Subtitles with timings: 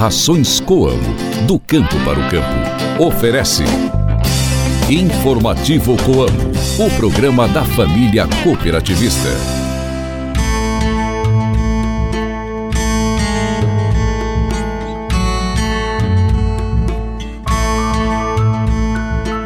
[0.00, 1.14] Rações Coamo,
[1.46, 3.04] do campo para o campo.
[3.04, 3.64] Oferece.
[4.88, 9.28] Informativo Coamo, o programa da família cooperativista.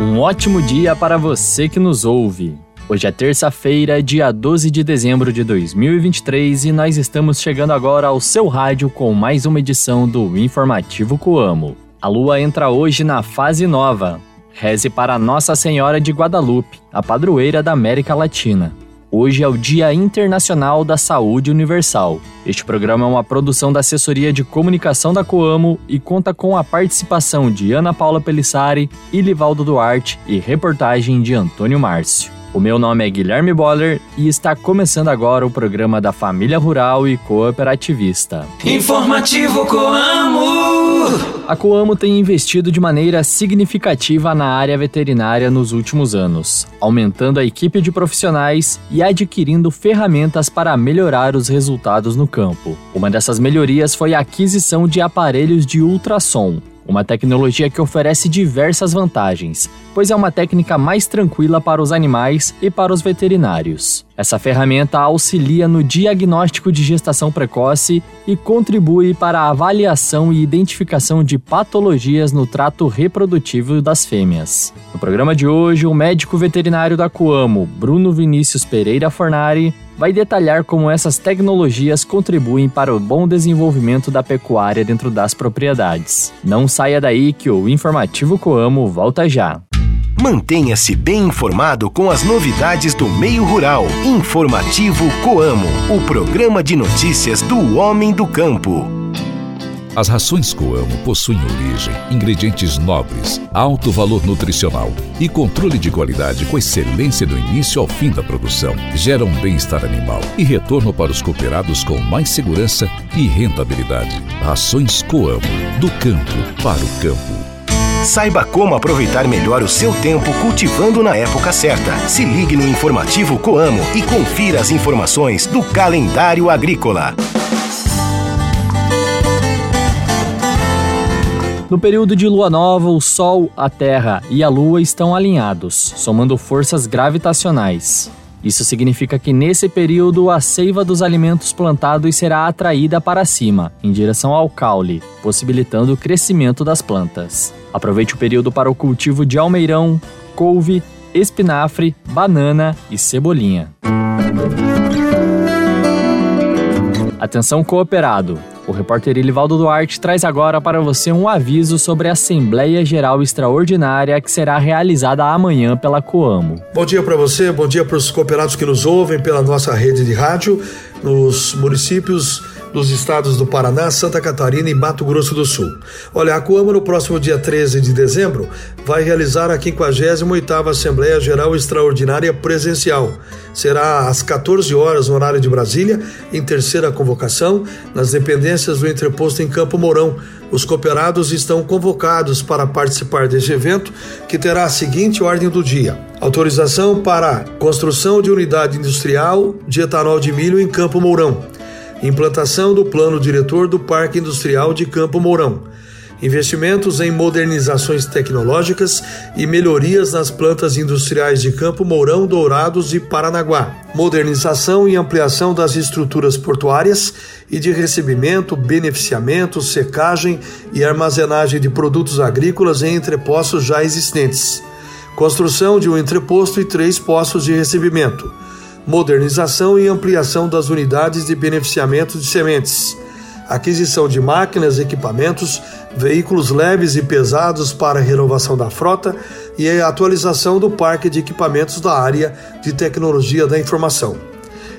[0.01, 2.57] Um ótimo dia para você que nos ouve.
[2.87, 8.21] Hoje é terça-feira, dia 12 de dezembro de 2023 e nós estamos chegando agora ao
[8.21, 11.79] seu rádio com mais uma edição do Informativo Coamo.
[12.01, 14.21] A lua entra hoje na fase nova.
[14.53, 18.71] Reze para Nossa Senhora de Guadalupe, a padroeira da América Latina.
[19.11, 22.21] Hoje é o Dia Internacional da Saúde Universal.
[22.45, 26.63] Este programa é uma produção da Assessoria de Comunicação da Coamo e conta com a
[26.63, 32.34] participação de Ana Paula Pelissari e Livaldo Duarte e reportagem de Antônio Márcio.
[32.55, 37.09] O meu nome é Guilherme Boller e está começando agora o programa da Família Rural
[37.09, 38.47] e Cooperativista.
[38.65, 41.09] Informativo Coamo!
[41.49, 47.45] A Coamo tem investido de maneira significativa na área veterinária nos últimos anos, aumentando a
[47.45, 52.79] equipe de profissionais e adquirindo ferramentas para melhorar os resultados no campo.
[52.95, 58.93] Uma dessas melhorias foi a aquisição de aparelhos de ultrassom, uma tecnologia que oferece diversas
[58.93, 64.05] vantagens, pois é uma técnica mais tranquila para os animais e para os veterinários.
[64.17, 71.25] Essa ferramenta auxilia no diagnóstico de gestação precoce e contribui para a avaliação e identificação
[71.25, 74.73] de patologias no trato reprodutivo das fêmeas.
[74.93, 80.65] No programa de hoje, o médico veterinário da Coamo, Bruno Vinícius Pereira Fornari, vai detalhar
[80.65, 86.33] como essas tecnologias contribuem para o bom desenvolvimento da pecuária dentro das propriedades.
[86.43, 89.61] Não saia daí que o Informativo Coamo volta já.
[90.21, 93.85] Mantenha-se bem informado com as novidades do meio rural.
[94.05, 99.04] Informativo Coamo, o programa de notícias do homem do campo.
[99.97, 106.59] As rações Coamo possuem origem, ingredientes nobres, alto valor nutricional e controle de qualidade com
[106.59, 108.75] excelência do início ao fim da produção.
[108.97, 114.21] Geram bem-estar animal e retorno para os cooperados com mais segurança e rentabilidade.
[114.43, 115.41] Rações Coamo,
[115.79, 117.55] do campo para o campo.
[118.05, 121.97] Saiba como aproveitar melhor o seu tempo cultivando na época certa.
[122.09, 127.15] Se ligue no informativo Coamo e confira as informações do calendário agrícola.
[131.71, 136.37] No período de lua nova, o Sol, a Terra e a Lua estão alinhados, somando
[136.37, 138.11] forças gravitacionais.
[138.45, 143.91] Isso significa que nesse período a seiva dos alimentos plantados será atraída para cima, em
[143.91, 147.55] direção ao caule, possibilitando o crescimento das plantas.
[147.73, 149.99] Aproveite o período para o cultivo de almeirão,
[150.37, 150.83] couve,
[151.15, 153.73] espinafre, banana e cebolinha.
[157.19, 158.39] Atenção cooperado!
[158.67, 164.19] O repórter Ilivaldo Duarte traz agora para você um aviso sobre a Assembleia Geral Extraordinária
[164.21, 166.57] que será realizada amanhã pela Coamo.
[166.73, 170.05] Bom dia para você, bom dia para os cooperados que nos ouvem pela nossa rede
[170.05, 170.63] de rádio
[171.03, 175.79] nos municípios dos estados do Paraná, Santa Catarina e Mato Grosso do Sul.
[176.13, 178.49] Olha, a Coama no próximo dia 13 de dezembro
[178.85, 183.13] vai realizar a 58ª Assembleia Geral Extraordinária presencial.
[183.55, 186.01] Será às 14 horas no horário de Brasília,
[186.33, 187.63] em terceira convocação,
[187.95, 190.17] nas dependências do entreposto em Campo Mourão.
[190.51, 193.93] Os cooperados estão convocados para participar desse evento,
[194.29, 200.19] que terá a seguinte ordem do dia: autorização para construção de unidade industrial de etanol
[200.19, 201.54] de milho em Campo Mourão
[202.07, 205.63] implantação do plano diretor do Parque Industrial de Campo Mourão,
[206.21, 209.03] investimentos em modernizações tecnológicas
[209.35, 215.77] e melhorias nas plantas industriais de Campo Mourão, Dourados e Paranaguá, modernização e ampliação das
[215.77, 217.15] estruturas portuárias
[217.51, 220.39] e de recebimento, beneficiamento, secagem
[220.75, 224.63] e armazenagem de produtos agrícolas em entrepostos já existentes,
[225.17, 228.45] construção de um entreposto e três postos de recebimento
[228.87, 232.97] modernização e ampliação das unidades de beneficiamento de sementes,
[233.49, 235.63] aquisição de máquinas, equipamentos,
[235.97, 239.15] veículos leves e pesados para renovação da frota
[239.57, 244.34] e a atualização do parque de equipamentos da área de tecnologia da informação.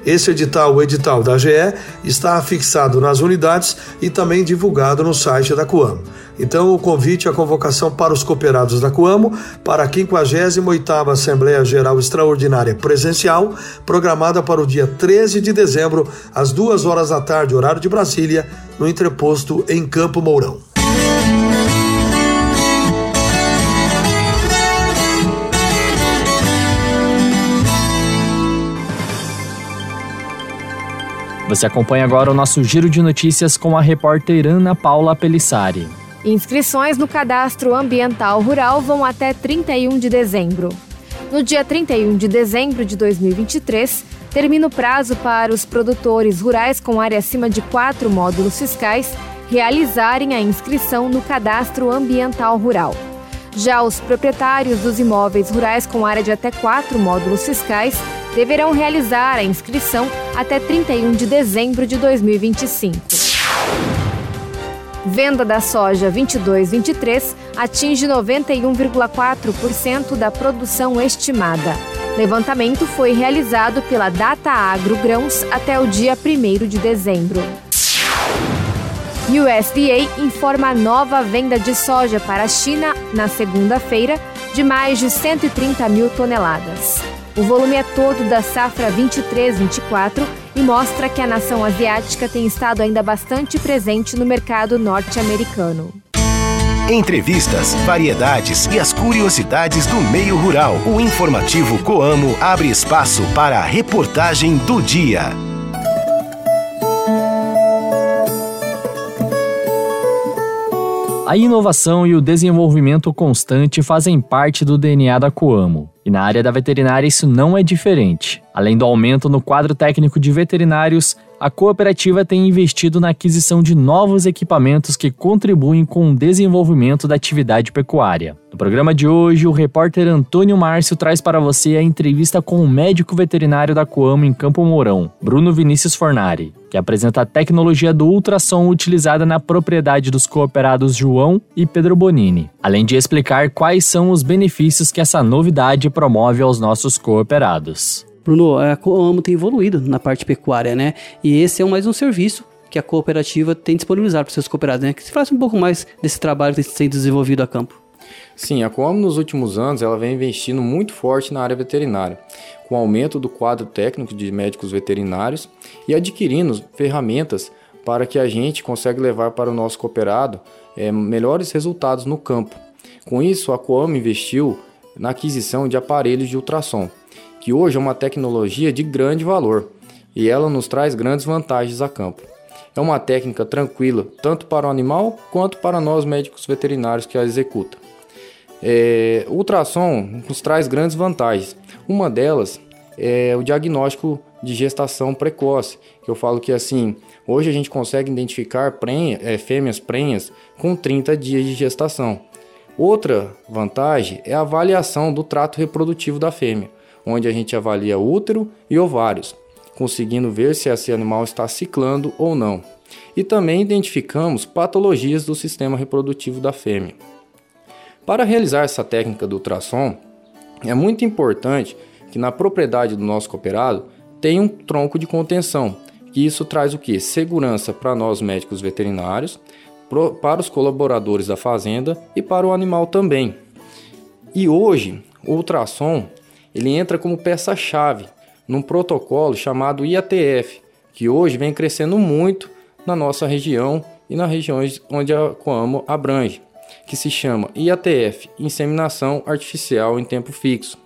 [0.06, 1.74] Esse edital, o edital da GE,
[2.04, 6.04] está fixado nas unidades e também divulgado no site da Coamo.
[6.38, 11.98] Então, o convite a convocação para os cooperados da Coamo para a 58ª Assembleia Geral
[11.98, 13.56] Extraordinária Presencial,
[13.86, 18.48] programada para o dia 13 de dezembro, às 2 horas da tarde, horário de Brasília,
[18.78, 20.75] no entreposto em Campo Mourão.
[31.48, 35.88] Você acompanha agora o nosso giro de notícias com a repórter Ana Paula Pelissari.
[36.24, 40.70] Inscrições no Cadastro Ambiental Rural vão até 31 de dezembro.
[41.32, 47.00] No dia 31 de dezembro de 2023, termina o prazo para os produtores rurais com
[47.00, 49.14] área acima de quatro módulos fiscais
[49.48, 52.96] realizarem a inscrição no Cadastro Ambiental Rural.
[53.56, 57.96] Já os proprietários dos imóveis rurais com área de até quatro módulos fiscais
[58.36, 62.96] deverão realizar a inscrição até 31 de dezembro de 2025.
[65.06, 71.74] Venda da soja 22-23 atinge 91,4% da produção estimada.
[72.18, 77.42] Levantamento foi realizado pela Data Agro Grãos até o dia 1 de dezembro.
[79.30, 84.20] USDA informa nova venda de soja para a China na segunda-feira
[84.54, 87.15] de mais de 130 mil toneladas.
[87.38, 92.82] O volume é todo da safra 23-24 e mostra que a nação asiática tem estado
[92.82, 95.94] ainda bastante presente no mercado norte-americano.
[96.90, 100.76] Entrevistas, variedades e as curiosidades do meio rural.
[100.86, 105.24] O informativo Coamo abre espaço para a reportagem do dia.
[111.28, 115.95] A inovação e o desenvolvimento constante fazem parte do DNA da Coamo.
[116.06, 118.44] E na área da veterinária isso não é diferente.
[118.54, 123.76] Além do aumento no quadro técnico de veterinários, a cooperativa tem investido na aquisição de
[123.76, 128.38] novos equipamentos que contribuem com o desenvolvimento da atividade pecuária.
[128.52, 132.68] No programa de hoje, o repórter Antônio Márcio traz para você a entrevista com o
[132.68, 138.08] médico veterinário da Coamo em Campo Mourão, Bruno Vinícius Fornari, que apresenta a tecnologia do
[138.08, 144.10] ultrassom utilizada na propriedade dos cooperados João e Pedro Bonini, além de explicar quais são
[144.10, 148.06] os benefícios que essa novidade promove aos nossos cooperados.
[148.26, 150.96] Bruno, a Coamo tem evoluído na parte pecuária, né?
[151.24, 154.94] E esse é mais um serviço que a cooperativa tem disponibilizado para seus cooperados, né?
[154.94, 157.80] Que se falasse um pouco mais desse trabalho que tem sido desenvolvido a campo.
[158.36, 162.20] Sim, a Coamo nos últimos anos ela vem investindo muito forte na área veterinária,
[162.68, 165.48] com aumento do quadro técnico de médicos veterinários
[165.88, 167.52] e adquirindo ferramentas
[167.86, 170.42] para que a gente consiga levar para o nosso cooperado
[170.76, 172.56] é, melhores resultados no campo.
[173.06, 174.58] Com isso, a Coamo investiu
[174.98, 176.90] na aquisição de aparelhos de ultrassom
[177.46, 179.70] que hoje é uma tecnologia de grande valor
[180.16, 182.24] e ela nos traz grandes vantagens a campo.
[182.76, 187.24] É uma técnica tranquila tanto para o animal quanto para nós médicos veterinários que a
[187.24, 187.80] executam.
[188.64, 191.56] É, o ultrassom nos traz grandes vantagens.
[191.88, 192.60] Uma delas
[192.98, 196.96] é o diagnóstico de gestação precoce, que eu falo que assim,
[197.28, 202.22] hoje a gente consegue identificar prenha, é, fêmeas prenhas com 30 dias de gestação.
[202.76, 206.74] Outra vantagem é a avaliação do trato reprodutivo da fêmea
[207.06, 209.36] onde a gente avalia útero e ovários,
[209.78, 212.64] conseguindo ver se esse animal está ciclando ou não.
[213.16, 216.96] E também identificamos patologias do sistema reprodutivo da fêmea.
[218.06, 219.98] Para realizar essa técnica do ultrassom,
[220.64, 221.76] é muito importante
[222.12, 223.86] que na propriedade do nosso cooperado
[224.22, 225.76] tenha um tronco de contenção,
[226.14, 227.00] que isso traz o que?
[227.00, 229.40] Segurança para nós médicos veterinários,
[230.22, 233.36] para os colaboradores da fazenda e para o animal também.
[234.34, 236.08] E hoje, o ultrassom
[236.56, 238.06] ele entra como peça-chave
[238.48, 240.62] num protocolo chamado IATF,
[240.94, 242.50] que hoje vem crescendo muito
[242.86, 246.42] na nossa região e nas regiões onde a Coamo abrange,
[246.88, 250.78] que se chama IATF, Inseminação Artificial em Tempo Fixo,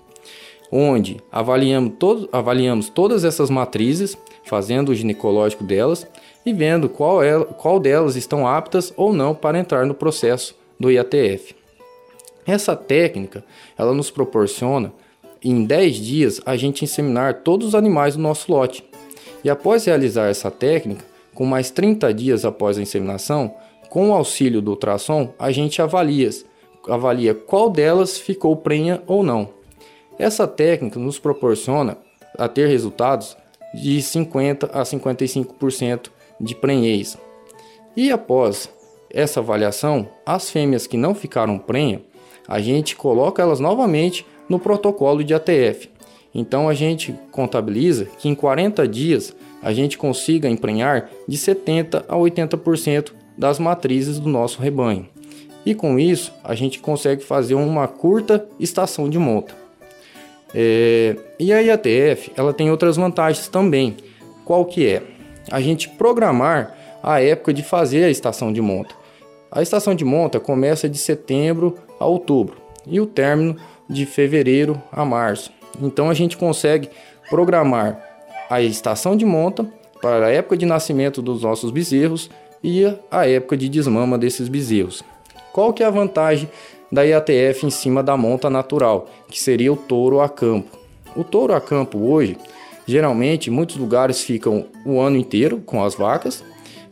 [0.71, 6.07] onde avaliamos, todo, avaliamos todas essas matrizes, fazendo o ginecológico delas
[6.43, 10.89] e vendo qual, é, qual delas estão aptas ou não para entrar no processo do
[10.89, 11.55] IATF.
[12.47, 13.43] Essa técnica,
[13.77, 14.91] ela nos proporciona
[15.43, 18.83] em 10 dias a gente inseminar todos os animais do nosso lote.
[19.43, 23.53] E após realizar essa técnica, com mais 30 dias após a inseminação,
[23.89, 26.29] com o auxílio do ultrassom, a gente avalia,
[26.87, 29.49] avalia qual delas ficou prenha ou não.
[30.17, 31.97] Essa técnica nos proporciona
[32.37, 33.37] a ter resultados
[33.73, 37.17] de 50 a 55% de prenhez.
[37.95, 38.69] E após
[39.09, 42.01] essa avaliação, as fêmeas que não ficaram prenha,
[42.47, 45.89] a gente coloca elas novamente no protocolo de ATF.
[46.33, 52.15] Então a gente contabiliza que em 40 dias a gente consiga emprenhar de 70 a
[52.15, 55.07] 80% das matrizes do nosso rebanho.
[55.65, 59.55] E com isso a gente consegue fazer uma curta estação de monta.
[60.53, 63.95] É, e a IATF ela tem outras vantagens também.
[64.45, 65.03] Qual que é?
[65.51, 68.95] A gente programar a época de fazer a estação de monta.
[69.51, 73.55] A estação de monta começa de setembro a outubro e o término
[73.89, 75.51] de fevereiro a março.
[75.81, 76.89] Então a gente consegue
[77.29, 78.03] programar
[78.49, 79.65] a estação de monta
[80.01, 82.29] para a época de nascimento dos nossos bezerros
[82.63, 85.03] e a época de desmama desses bezerros.
[85.51, 86.49] Qual que é a vantagem
[86.91, 90.77] da IATF em cima da monta natural, que seria o touro a campo?
[91.15, 92.37] O touro a campo hoje,
[92.85, 96.43] geralmente, muitos lugares ficam o ano inteiro com as vacas,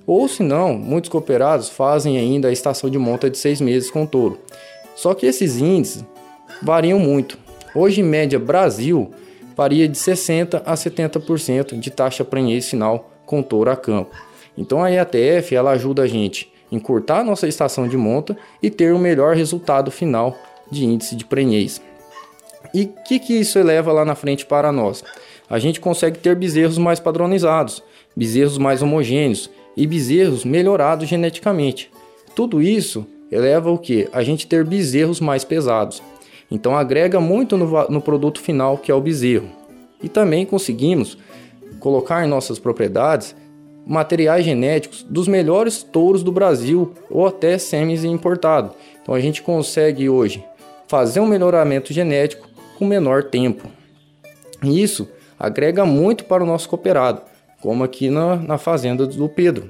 [0.05, 4.05] ou se não, muitos cooperados fazem ainda a estação de monta de seis meses com
[4.05, 4.39] touro.
[4.95, 6.03] Só que esses índices
[6.61, 7.37] variam muito.
[7.75, 9.11] Hoje, em média, Brasil
[9.55, 14.15] varia de 60% a 70% de taxa prenhez final com touro a campo.
[14.57, 18.69] Então a IATF ela ajuda a gente a encurtar a nossa estação de monta e
[18.69, 20.35] ter o melhor resultado final
[20.71, 21.81] de índice de prenhez.
[22.73, 25.03] E o que, que isso eleva lá na frente para nós?
[25.49, 27.81] A gente consegue ter bezerros mais padronizados,
[28.15, 31.89] bezerros mais homogêneos e bezerros melhorados geneticamente.
[32.35, 34.09] Tudo isso eleva o que?
[34.11, 36.01] A gente ter bezerros mais pesados.
[36.49, 39.49] Então agrega muito no, no produto final que é o bezerro.
[40.01, 41.17] E também conseguimos
[41.79, 43.35] colocar em nossas propriedades
[43.85, 48.73] materiais genéticos dos melhores touros do Brasil ou até semis importado.
[49.01, 50.43] Então a gente consegue hoje
[50.87, 53.69] fazer um melhoramento genético com menor tempo.
[54.63, 55.07] E isso
[55.39, 57.21] agrega muito para o nosso cooperado,
[57.61, 59.69] como aqui na, na fazenda do Pedro.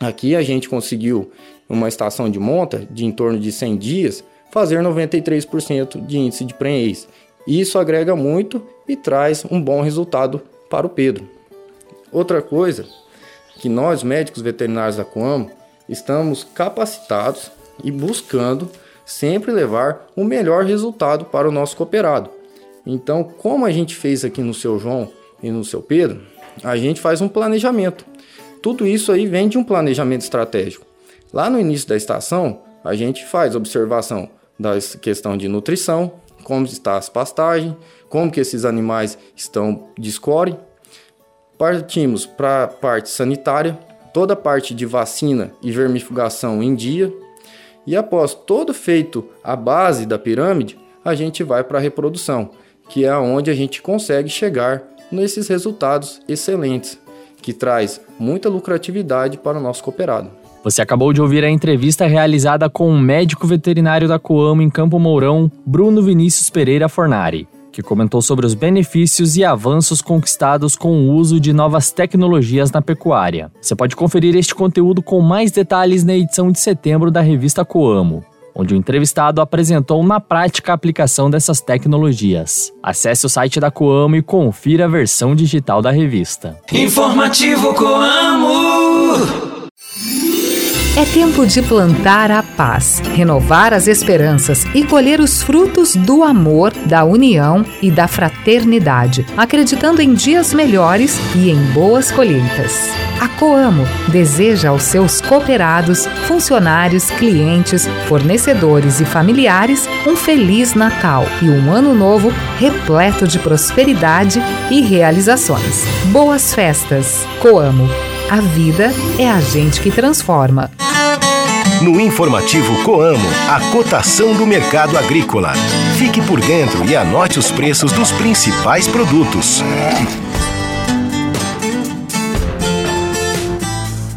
[0.00, 1.30] Aqui a gente conseguiu,
[1.68, 6.54] uma estação de monta de em torno de 100 dias, fazer 93% de índice de
[6.54, 7.08] prenhez.
[7.46, 11.28] Isso agrega muito e traz um bom resultado para o Pedro.
[12.12, 12.86] Outra coisa
[13.58, 15.50] que nós, médicos veterinários da Coamo,
[15.88, 17.50] estamos capacitados
[17.82, 18.70] e buscando
[19.04, 22.30] sempre levar o melhor resultado para o nosso cooperado.
[22.86, 25.10] Então, como a gente fez aqui no seu João
[25.42, 26.20] e no seu Pedro,
[26.62, 28.04] a gente faz um planejamento.
[28.62, 30.86] Tudo isso aí vem de um planejamento estratégico.
[31.32, 34.28] Lá no início da estação, a gente faz observação
[34.58, 36.12] da questão de nutrição,
[36.42, 37.74] como está as pastagens,
[38.08, 40.56] como que esses animais estão de score,
[41.58, 43.76] Partimos para a parte sanitária,
[44.14, 47.12] toda a parte de vacina e vermifugação em dia.
[47.84, 52.50] E após todo feito a base da pirâmide, a gente vai para a reprodução,
[52.88, 56.96] que é onde a gente consegue chegar nesses resultados excelentes,
[57.42, 60.30] que traz muita lucratividade para o nosso cooperado.
[60.64, 64.98] Você acabou de ouvir a entrevista realizada com o médico veterinário da Coamo em Campo
[64.98, 67.48] Mourão, Bruno Vinícius Pereira Fornari
[67.78, 72.82] que comentou sobre os benefícios e avanços conquistados com o uso de novas tecnologias na
[72.82, 73.52] pecuária.
[73.60, 78.24] Você pode conferir este conteúdo com mais detalhes na edição de setembro da revista Coamo
[78.58, 82.72] onde o entrevistado apresentou na prática a aplicação dessas tecnologias.
[82.82, 86.58] Acesse o site da Coamo e confira a versão digital da revista.
[86.72, 89.68] Informativo Coamo.
[90.98, 96.72] É tempo de plantar a paz, renovar as esperanças e colher os frutos do amor,
[96.72, 102.90] da união e da fraternidade, acreditando em dias melhores e em boas colheitas.
[103.20, 111.48] A Coamo deseja aos seus cooperados, funcionários, clientes, fornecedores e familiares um feliz Natal e
[111.48, 115.84] um ano novo repleto de prosperidade e realizações.
[116.06, 117.24] Boas festas!
[117.40, 117.88] Coamo.
[118.28, 120.68] A vida é a gente que transforma.
[121.82, 125.52] No informativo Coamo, a cotação do mercado agrícola.
[125.96, 129.62] Fique por dentro e anote os preços dos principais produtos.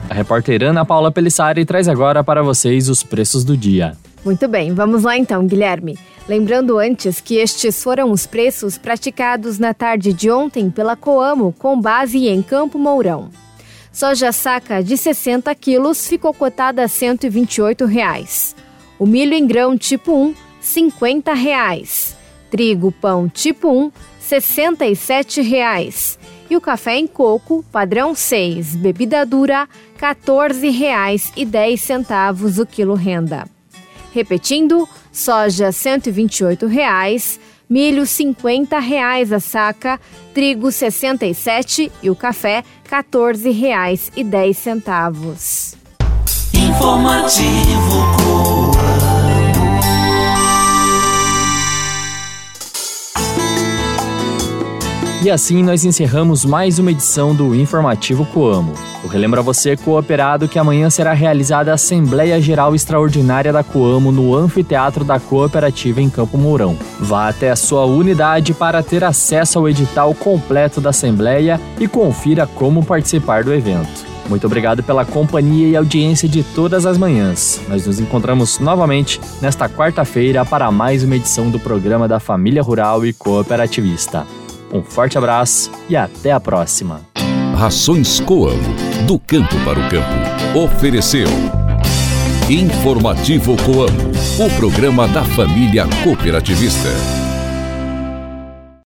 [0.10, 3.96] A repórter Ana Paula Pelissari traz agora para vocês os preços do dia.
[4.26, 6.00] Muito bem, vamos lá então, Guilherme.
[6.28, 11.80] Lembrando antes que estes foram os preços praticados na tarde de ontem pela Coamo, com
[11.80, 13.30] base em Campo Mourão.
[13.92, 18.56] Soja saca de 60 quilos ficou cotada a 128 reais.
[18.98, 22.16] O milho em grão tipo 1, 50 reais.
[22.50, 26.18] Trigo pão tipo 1, 67 reais.
[26.50, 33.46] E o café em coco, padrão 6, bebida dura, R$ 14,10 o quilo renda.
[34.14, 37.40] Repetindo, soja 128 reais,
[37.72, 39.98] milho 50 reais a saca,
[40.34, 45.78] trigo R$ 67 e o café R$ 14,10.
[46.54, 48.81] Informativo
[55.24, 58.74] E assim nós encerramos mais uma edição do Informativo Coamo.
[59.04, 64.12] Eu relembro a você, cooperado, que amanhã será realizada a Assembleia Geral Extraordinária da Coamo
[64.12, 66.76] no Anfiteatro da Cooperativa em Campo Mourão.
[67.00, 72.48] Vá até a sua unidade para ter acesso ao edital completo da Assembleia e confira
[72.48, 74.10] como participar do evento.
[74.28, 77.62] Muito obrigado pela companhia e audiência de todas as manhãs.
[77.68, 83.06] Nós nos encontramos novamente nesta quarta-feira para mais uma edição do programa da Família Rural
[83.06, 84.26] e Cooperativista.
[84.74, 87.02] Um forte abraço e até a próxima.
[87.56, 88.76] Rações Coamo,
[89.06, 90.58] do campo para o campo.
[90.58, 91.28] Ofereceu.
[92.50, 97.21] Informativo Coamo, o programa da família cooperativista.